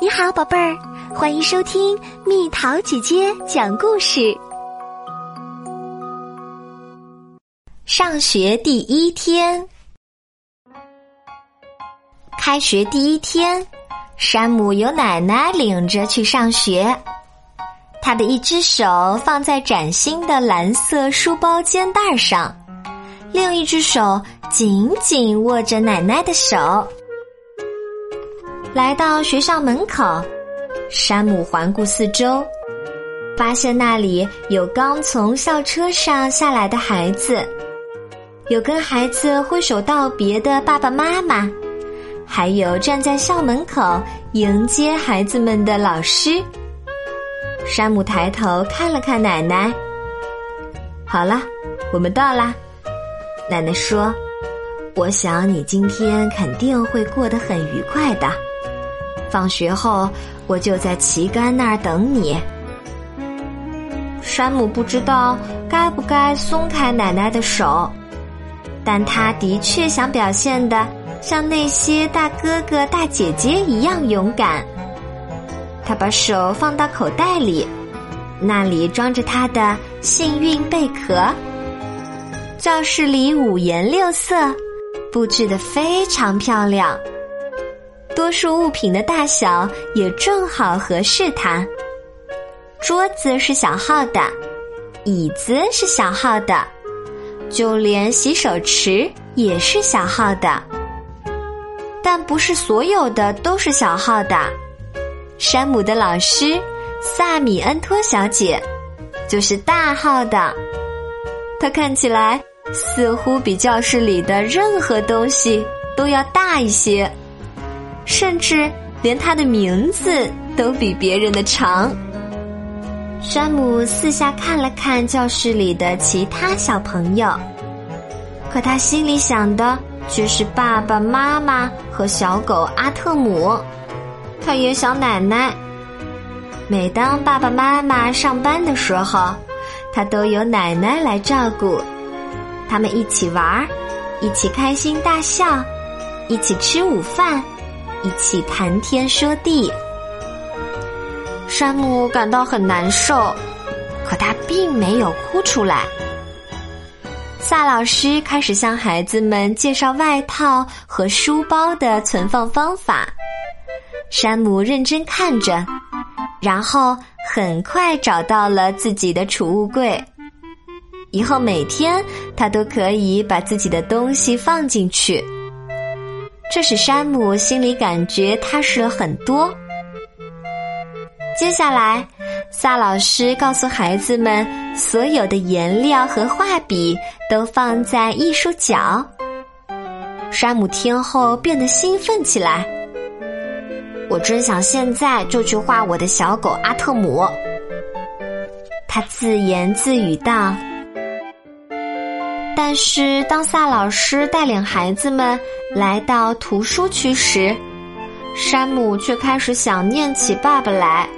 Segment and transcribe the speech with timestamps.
[0.00, 0.76] 你好，宝贝儿，
[1.14, 1.96] 欢迎收听
[2.26, 4.36] 蜜桃姐姐讲故事。
[7.86, 9.64] 上学第一天，
[12.36, 13.64] 开学第一天，
[14.16, 16.94] 山姆由奶奶领着去上学。
[18.02, 22.54] 他的一只手放在崭新的蓝色书包肩带上，
[23.32, 24.20] 另一只手
[24.50, 26.86] 紧紧握着奶奶的手。
[28.74, 30.20] 来到学校门口，
[30.90, 32.44] 山姆环顾四周，
[33.36, 37.40] 发现那里有刚从校车上下来的孩子，
[38.48, 41.48] 有跟孩子挥手道别的爸爸妈妈，
[42.26, 46.30] 还有站在校门口迎接孩子们的老师。
[47.64, 49.72] 山姆抬头看了看奶奶，
[51.06, 51.40] 好了，
[51.92, 52.52] 我们到啦。
[53.48, 54.12] 奶奶说
[54.96, 58.28] ：“我想你今天肯定会过得很愉快的。”
[59.34, 60.08] 放学后，
[60.46, 62.40] 我就在旗杆那儿等你。
[64.22, 65.36] 山姆不知道
[65.68, 67.90] 该不该松开奶奶的手，
[68.84, 70.86] 但他的确想表现的
[71.20, 74.64] 像那些大哥哥大姐姐一样勇敢。
[75.84, 77.66] 他把手放到口袋里，
[78.40, 81.26] 那里装着他的幸运贝壳。
[82.56, 84.36] 教室里五颜六色，
[85.12, 86.96] 布置的非常漂亮。
[88.14, 91.66] 多数物品的大小也正好合适它。
[92.80, 94.20] 桌子是小号的，
[95.04, 96.62] 椅子是小号的，
[97.50, 100.62] 就连洗手池也是小号的。
[102.02, 104.36] 但不是所有的都是小号的。
[105.38, 106.60] 山姆的老师
[107.02, 108.62] 萨米恩托小姐
[109.26, 110.54] 就是大号的，
[111.58, 112.40] 她看起来
[112.72, 115.64] 似乎比教室里的任何东西
[115.96, 117.10] 都要大一些。
[118.04, 118.70] 甚至
[119.02, 121.90] 连他的名字都比别人的长。
[123.20, 127.28] 山姆四下看了看教室里的其他小朋友，
[128.52, 129.78] 可他心里想的
[130.08, 133.58] 却是爸爸妈妈和小狗阿特姆。
[134.44, 135.54] 他也想奶奶。
[136.68, 139.34] 每当爸爸妈妈上班的时候，
[139.92, 141.80] 他都由奶奶来照顾。
[142.68, 143.66] 他们一起玩，
[144.20, 145.46] 一起开心大笑，
[146.28, 147.42] 一起吃午饭。
[148.04, 149.72] 一起谈天说地，
[151.48, 153.34] 山姆感到很难受，
[154.06, 155.84] 可他并没有哭出来。
[157.38, 163.08] 萨老师开始向孩子们介绍外套和书包的存放方法，
[164.10, 165.64] 山姆认真看着，
[166.42, 166.94] 然后
[167.26, 169.98] 很快找到了自己的储物柜。
[171.10, 172.04] 以后每天
[172.36, 175.24] 他都可以把自己的东西放进去。
[176.54, 179.52] 这使山姆心里感觉踏实了很多。
[181.36, 182.06] 接下来，
[182.48, 186.96] 萨老师告诉孩子们，所有的颜料和画笔
[187.28, 189.04] 都放在艺术角。
[190.30, 192.64] 山姆听后变得兴奋起来。
[194.08, 197.26] 我真想现在就去画我的小狗阿特姆。
[198.86, 200.54] 他自言自语道。
[202.56, 205.38] 但是，当萨老师带领孩子们
[205.74, 207.54] 来到图书区时，
[208.36, 211.08] 山姆却开始想念起爸爸来，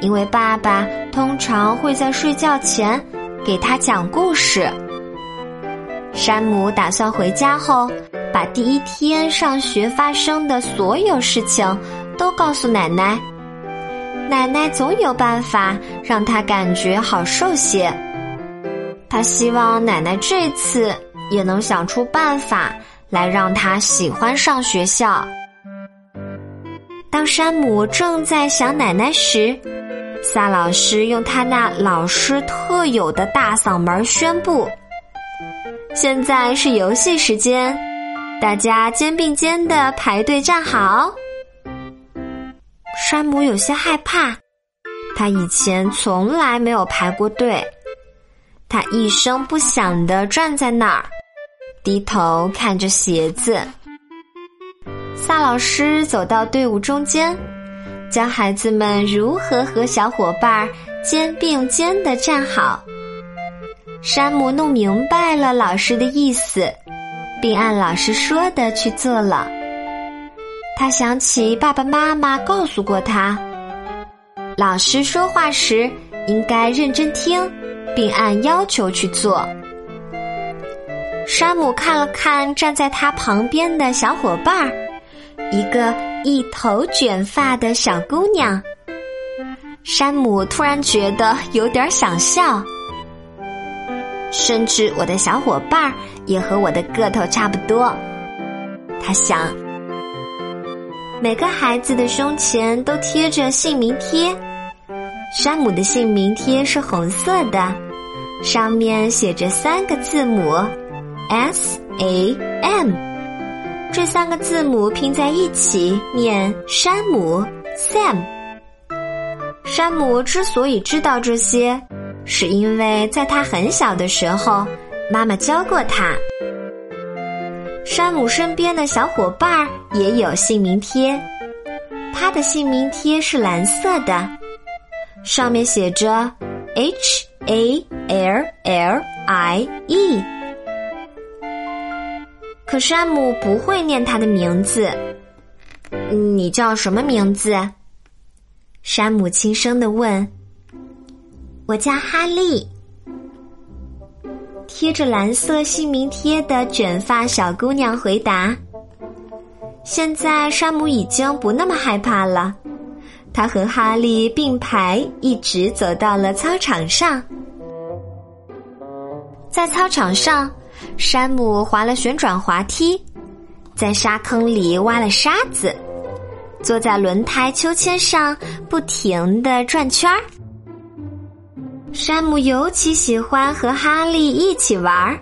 [0.00, 3.00] 因为爸爸通常会在睡觉前
[3.44, 4.70] 给他讲故事。
[6.12, 7.90] 山姆打算回家后，
[8.32, 11.66] 把第一天上学发生的所有事情
[12.16, 13.18] 都告诉奶奶，
[14.28, 17.92] 奶奶总有办法让他感觉好受些。
[19.08, 20.94] 他希望奶奶这次
[21.30, 22.74] 也能想出办法
[23.08, 25.26] 来让他喜欢上学校。
[27.10, 29.58] 当山姆正在想奶奶时，
[30.22, 34.68] 萨老师用他那老师特有的大嗓门宣布
[35.94, 37.78] ：“现在是游戏时间，
[38.40, 41.10] 大家肩并肩的排队站好。”
[43.08, 44.36] 山姆有些害怕，
[45.16, 47.64] 他以前从来没有排过队。
[48.76, 51.06] 他一声不响的站在那儿，
[51.82, 53.58] 低头看着鞋子。
[55.14, 57.34] 萨老师走到队伍中间，
[58.10, 60.68] 教孩子们如何和小伙伴
[61.02, 62.84] 肩并肩的站好。
[64.02, 66.70] 山姆弄明白了老师的意思，
[67.40, 69.48] 并按老师说的去做了。
[70.76, 73.38] 他想起爸爸妈妈告诉过他，
[74.58, 75.90] 老师说话时
[76.28, 77.50] 应该认真听。
[77.96, 79.44] 并按要求去做。
[81.26, 84.70] 山姆看了看站在他旁边的小伙伴儿，
[85.50, 88.62] 一个一头卷发的小姑娘。
[89.82, 92.62] 山姆突然觉得有点想笑，
[94.30, 95.92] 甚至我的小伙伴儿
[96.26, 97.92] 也和我的个头差不多。
[99.02, 99.38] 他想，
[101.20, 104.36] 每个孩子的胸前都贴着姓名贴。
[105.36, 107.72] 山姆的姓名贴是红色的，
[108.42, 110.52] 上面写着三个字母
[111.28, 112.92] S A M。
[113.92, 117.42] 这三个字母拼在一起念山姆
[117.76, 118.16] Sam。
[119.64, 121.80] 山姆之所以知道这些，
[122.24, 124.66] 是因为在他很小的时候，
[125.10, 126.14] 妈妈教过他。
[127.84, 131.18] 山姆身边的小伙伴也有姓名贴，
[132.12, 134.28] 他的姓名贴是蓝色的，
[135.24, 136.30] 上面写着
[136.74, 140.22] H A L L I E。
[142.66, 144.90] 可山姆不会念他的名字，
[146.10, 147.56] 你叫什么名字？
[148.82, 150.26] 山姆轻声的问。
[151.66, 152.66] 我叫哈利。
[154.66, 158.54] 贴着蓝色姓名贴的卷发小姑娘回答
[159.84, 162.54] ：“现在山姆已经不那么害怕了。
[163.32, 167.22] 他和哈利并排，一直走到了操场上。
[169.56, 170.50] 在操场上，
[170.98, 173.02] 山姆滑了旋转滑梯，
[173.74, 175.74] 在沙坑里挖了沙子，
[176.62, 178.36] 坐在轮胎秋千上，
[178.68, 180.20] 不停的转圈儿。”
[181.90, 185.18] 山姆尤其喜欢和哈利一起玩儿，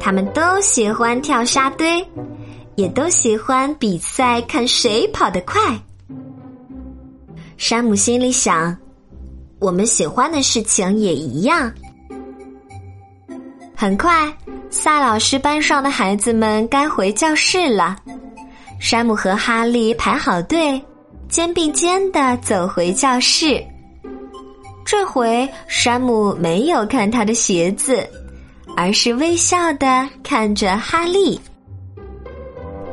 [0.00, 2.02] 他们都喜欢跳沙堆，
[2.76, 5.60] 也都喜欢比赛看谁跑得快。
[7.58, 8.74] 山姆心里想：
[9.58, 11.70] 我们喜欢的事情也一样。
[13.80, 14.30] 很快，
[14.68, 17.96] 萨老师班上的孩子们该回教室了。
[18.78, 20.78] 山姆和哈利排好队，
[21.30, 23.64] 肩并肩的走回教室。
[24.84, 28.06] 这回山姆没有看他的鞋子，
[28.76, 31.40] 而是微笑的看着哈利。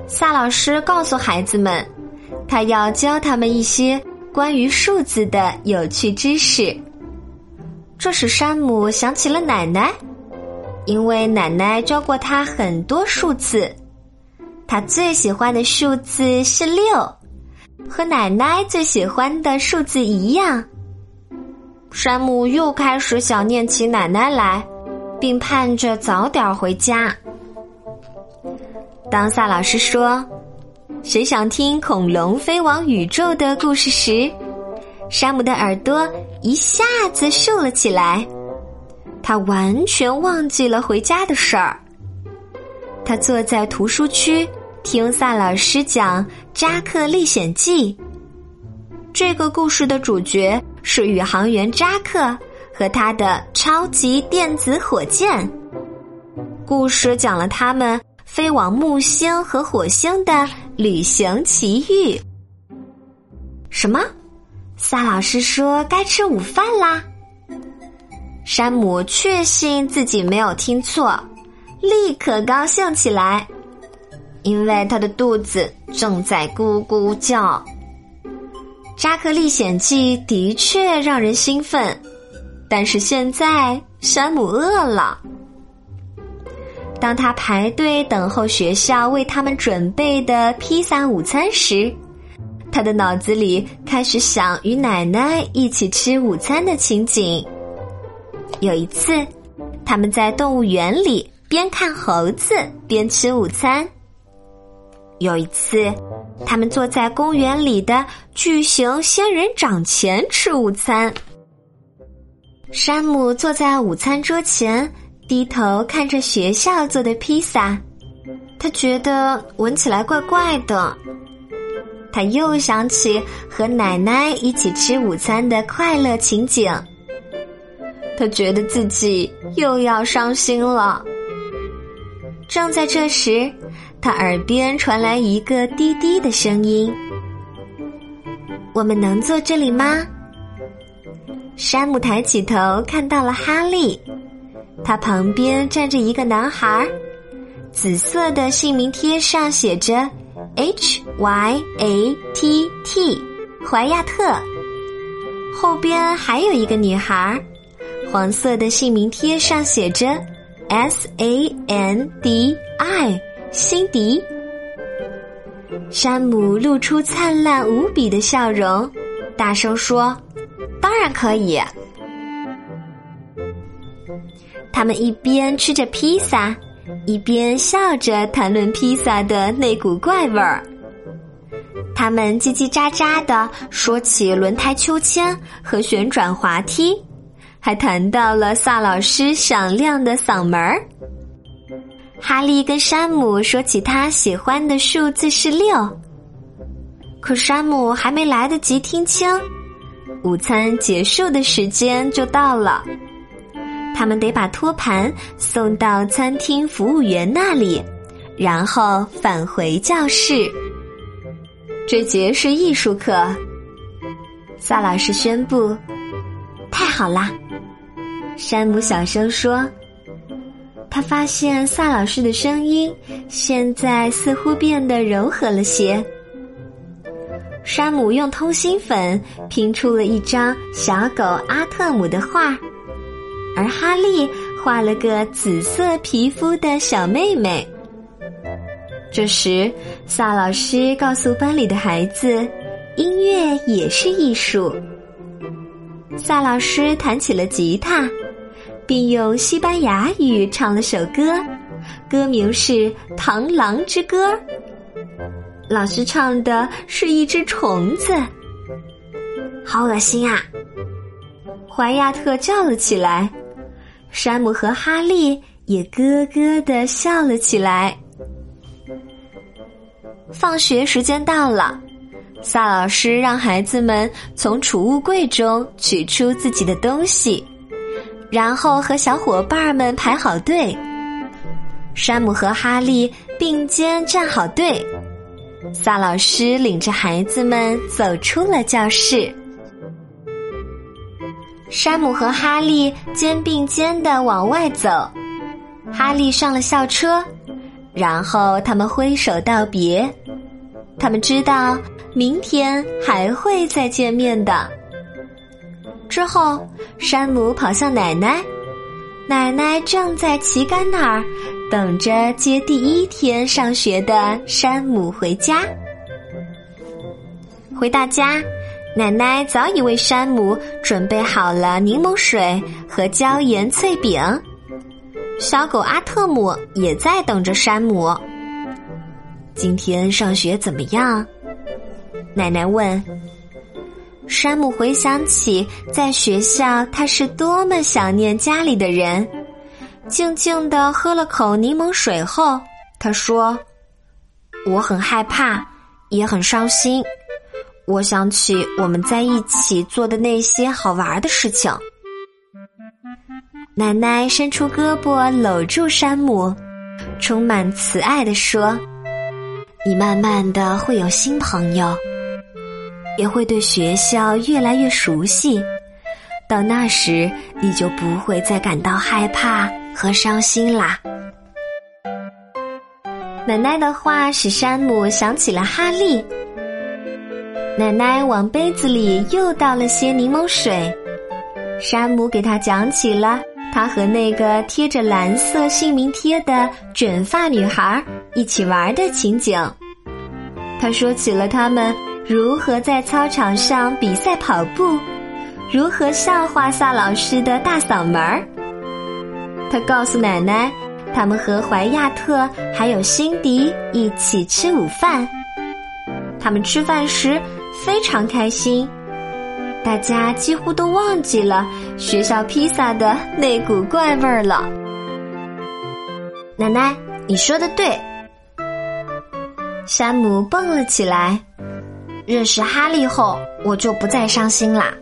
[0.08, 1.86] 萨老师告诉孩子们，
[2.48, 4.02] 他要教他们一些
[4.34, 6.74] 关于数字的有趣知识。
[7.98, 9.92] 这使山姆想起了奶奶，
[10.88, 13.70] 因为奶奶教过他很多数字。
[14.66, 16.84] 他最喜欢的数字是六，
[17.88, 20.64] 和奶奶最喜欢的数字一样。
[21.92, 24.66] 山姆又开始想念起奶奶来，
[25.20, 27.16] 并盼着早点回家。
[29.10, 30.26] 当萨老师说
[31.04, 34.30] ：“谁想听恐龙飞往宇宙的故事？”时，
[35.10, 36.08] 山姆的耳朵
[36.42, 38.26] 一下子竖了起来。
[39.28, 41.78] 他完全忘记了回家的事儿。
[43.04, 44.48] 他坐在图书区
[44.84, 47.94] 听萨老师讲《扎克历险记》。
[49.12, 50.64] 这个故事的主角。
[50.82, 52.38] 是宇航员扎克
[52.74, 55.46] 和他的超级电子火箭。
[56.66, 60.48] 故事讲了他们飞往木星和火星的
[60.78, 62.18] 旅行奇遇。
[63.70, 64.00] 什么？
[64.78, 67.04] 萨老师说该吃午饭啦。
[68.48, 71.20] 山姆确信自己没有听错，
[71.82, 73.46] 立刻高兴起来，
[74.44, 77.62] 因为他的肚子正在咕咕叫。
[78.96, 82.00] 《扎克历险记》的确让人兴奋，
[82.70, 85.20] 但是现在山姆饿了。
[87.02, 91.94] 当他排队等候学校为他们准备的披萨午餐时，
[92.72, 97.46] 他的脑子里开始想与奶奶一起吃午餐的情景。
[98.60, 99.26] 有一次，
[99.86, 102.54] 他们在动物园里边看猴子
[102.88, 103.88] 边吃午餐。
[105.20, 105.94] 有一次。
[106.46, 111.12] 他们坐在公园里的巨型仙人掌前吃午餐。
[112.72, 114.88] 山姆坐在午餐桌前，
[115.28, 117.76] 低头看着学校做的披萨，
[118.60, 120.96] 他觉得闻起来怪怪的。
[122.14, 126.72] 他又想起和奶奶一起吃午餐的快乐情景，
[128.18, 131.04] 他觉得自己又要伤心了。
[132.48, 133.52] 正在这时。
[134.00, 136.94] 他耳边传来一个滴滴的声音
[138.72, 140.06] ：“我们能坐这里吗？”
[141.58, 144.00] 山姆抬起头，看到了哈利，
[144.84, 146.88] 他旁边站着一个男孩，
[147.72, 150.08] 紫色的姓名贴上写着
[150.56, 153.20] “H Y A T T”，
[153.66, 154.24] 怀亚特。
[155.54, 157.44] 后边还有一个女孩，
[158.12, 160.08] 黄色的姓名贴上写着
[160.70, 163.20] “S A N D I”。
[163.50, 164.22] 辛迪，
[165.90, 168.92] 山姆露出灿烂无比的笑容，
[169.38, 170.16] 大声说
[170.82, 171.58] ：“当然可以。”
[174.72, 176.54] 他们一边吃着披萨，
[177.06, 180.62] 一边笑着谈论披萨的那股怪味儿。
[181.96, 186.94] 他们叽叽喳喳的说起轮胎秋千和旋转滑梯，
[187.60, 190.82] 还谈到了萨老师响亮的嗓门儿。
[192.20, 196.00] 哈利跟山姆说起他喜欢的数字是六，
[197.22, 199.30] 可山姆还没来得及听清，
[200.24, 202.84] 午餐结束的时间就到了。
[203.96, 207.84] 他们得把托盘送到餐厅服务员那里，
[208.38, 210.52] 然后返回教室。
[211.88, 213.28] 这节是艺术课，
[214.60, 215.76] 萨老师宣布
[216.70, 217.32] ：“太好啦！”
[218.38, 219.68] 山姆小声说。
[220.90, 222.92] 他发现萨老师的声音
[223.28, 226.04] 现在似乎变得柔和了些。
[227.64, 232.58] 山姆用通心粉拼出了一张小狗阿特姆的画，
[233.56, 234.28] 而哈利
[234.64, 237.68] 画了个紫色皮肤的小妹妹。
[239.12, 239.72] 这时，
[240.06, 242.48] 萨老师告诉班里的孩子
[242.96, 244.74] ：“音乐也是艺术。”
[246.18, 248.10] 萨老师弹起了吉他。
[248.88, 251.34] 并用西班牙语唱了首歌，
[252.10, 252.74] 歌名是
[253.18, 254.34] 《螳螂之歌》。
[255.70, 258.16] 老师唱的是一只虫子，
[259.66, 260.42] 好恶心啊！
[261.70, 263.30] 怀亚特叫了起来，
[264.10, 267.96] 山姆和哈利也咯咯的笑了起来。
[270.32, 271.80] 放学时间到了，
[272.42, 277.46] 萨老师让孩子们从储物柜中取出自己的东西。
[278.30, 280.78] 然后和小伙伴们排好队，
[281.94, 284.86] 山姆和哈利并肩站好队，
[285.74, 289.34] 萨老师领着孩子们走出了教室。
[291.70, 294.90] 山姆和哈利肩并肩的往外走，
[295.92, 297.24] 哈利上了校车，
[297.94, 300.10] 然后他们挥手道别，
[301.00, 301.78] 他们知道
[302.14, 304.70] 明天还会再见面的。
[306.08, 308.44] 之后，山姆跑向奶奶，
[309.28, 311.24] 奶奶正在旗杆那儿
[311.70, 315.64] 等着接第一天上学的山姆回家。
[317.80, 318.42] 回到家，
[318.96, 324.20] 奶奶早已为山姆准备好了柠檬水和椒盐脆饼，
[325.40, 328.16] 小狗阿特姆也在等着山姆。
[329.54, 331.26] 今天上学怎么样？
[332.34, 333.04] 奶奶问。
[334.28, 339.28] 山姆回想起在学校他是多么想念家里的人，
[340.08, 342.60] 静静的喝了口柠檬水后，
[343.00, 343.58] 他说
[344.68, 345.66] ：“我很害怕，
[346.10, 347.04] 也很伤心。
[347.86, 351.72] 我想起我们在一起做的那些好玩的事情。”
[353.76, 356.54] 奶奶伸出胳膊搂住山姆，
[357.20, 358.78] 充满慈爱的说
[359.86, 361.96] ：“你慢慢的会有新朋友。”
[363.18, 365.62] 也会对学校越来越熟悉，
[366.48, 371.00] 到那时你就不会再感到害怕和伤心啦。
[373.46, 376.24] 奶奶的话使山姆想起了哈利。
[377.78, 380.94] 奶奶往杯子里又倒了些柠檬水，
[381.80, 383.40] 山姆给他讲起了
[383.74, 388.04] 他和那个贴着蓝色姓名贴的卷发女孩
[388.36, 389.60] 一起玩的情景。
[390.80, 391.96] 他说起了他们。
[392.30, 395.00] 如何在操场上比赛跑步？
[395.72, 398.44] 如何笑话萨老师的大嗓门儿？
[399.72, 400.70] 他告诉奶奶，
[401.16, 405.26] 他们和怀亚特还有辛迪一起吃午饭。
[406.38, 407.42] 他们吃饭时
[407.86, 408.86] 非常开心，
[409.82, 411.66] 大家几乎都忘记了
[411.98, 414.70] 学校披萨的那股怪味儿了。
[416.58, 416.94] 奶奶，
[417.26, 417.98] 你说的对。
[419.86, 421.40] 山姆蹦了起来。
[422.28, 424.94] 认识哈利后，我就不再伤心啦。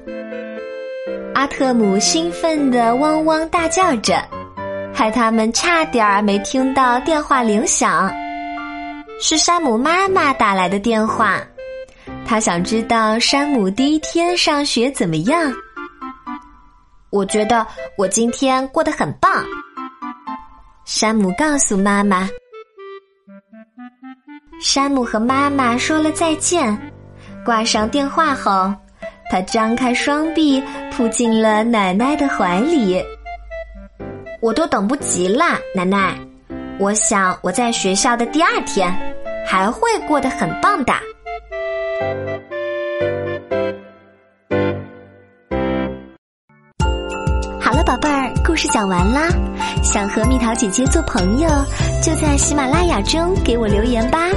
[1.34, 4.24] 阿特姆兴奋的汪汪大叫着，
[4.94, 8.14] 害他们差点儿没听到电话铃响。
[9.20, 11.42] 是山姆妈妈打来的电话，
[12.28, 15.52] 他想知道山姆第一天上学怎么样。
[17.10, 17.66] 我觉得
[17.98, 19.44] 我今天过得很棒。
[20.86, 22.30] 山姆告诉妈妈。
[24.62, 26.80] 山姆和妈妈说了再见。
[27.46, 28.74] 挂上电话后，
[29.30, 30.62] 他张开双臂
[30.92, 33.00] 扑进了奶奶的怀里。
[34.42, 36.18] 我都等不及了，奶奶！
[36.80, 38.92] 我想我在学校的第二天，
[39.46, 40.94] 还会过得很棒的。
[47.62, 49.30] 好了，宝贝儿，故事讲完啦。
[49.84, 51.48] 想和蜜桃姐姐做朋友，
[52.02, 54.30] 就在喜马拉雅中给我留言吧。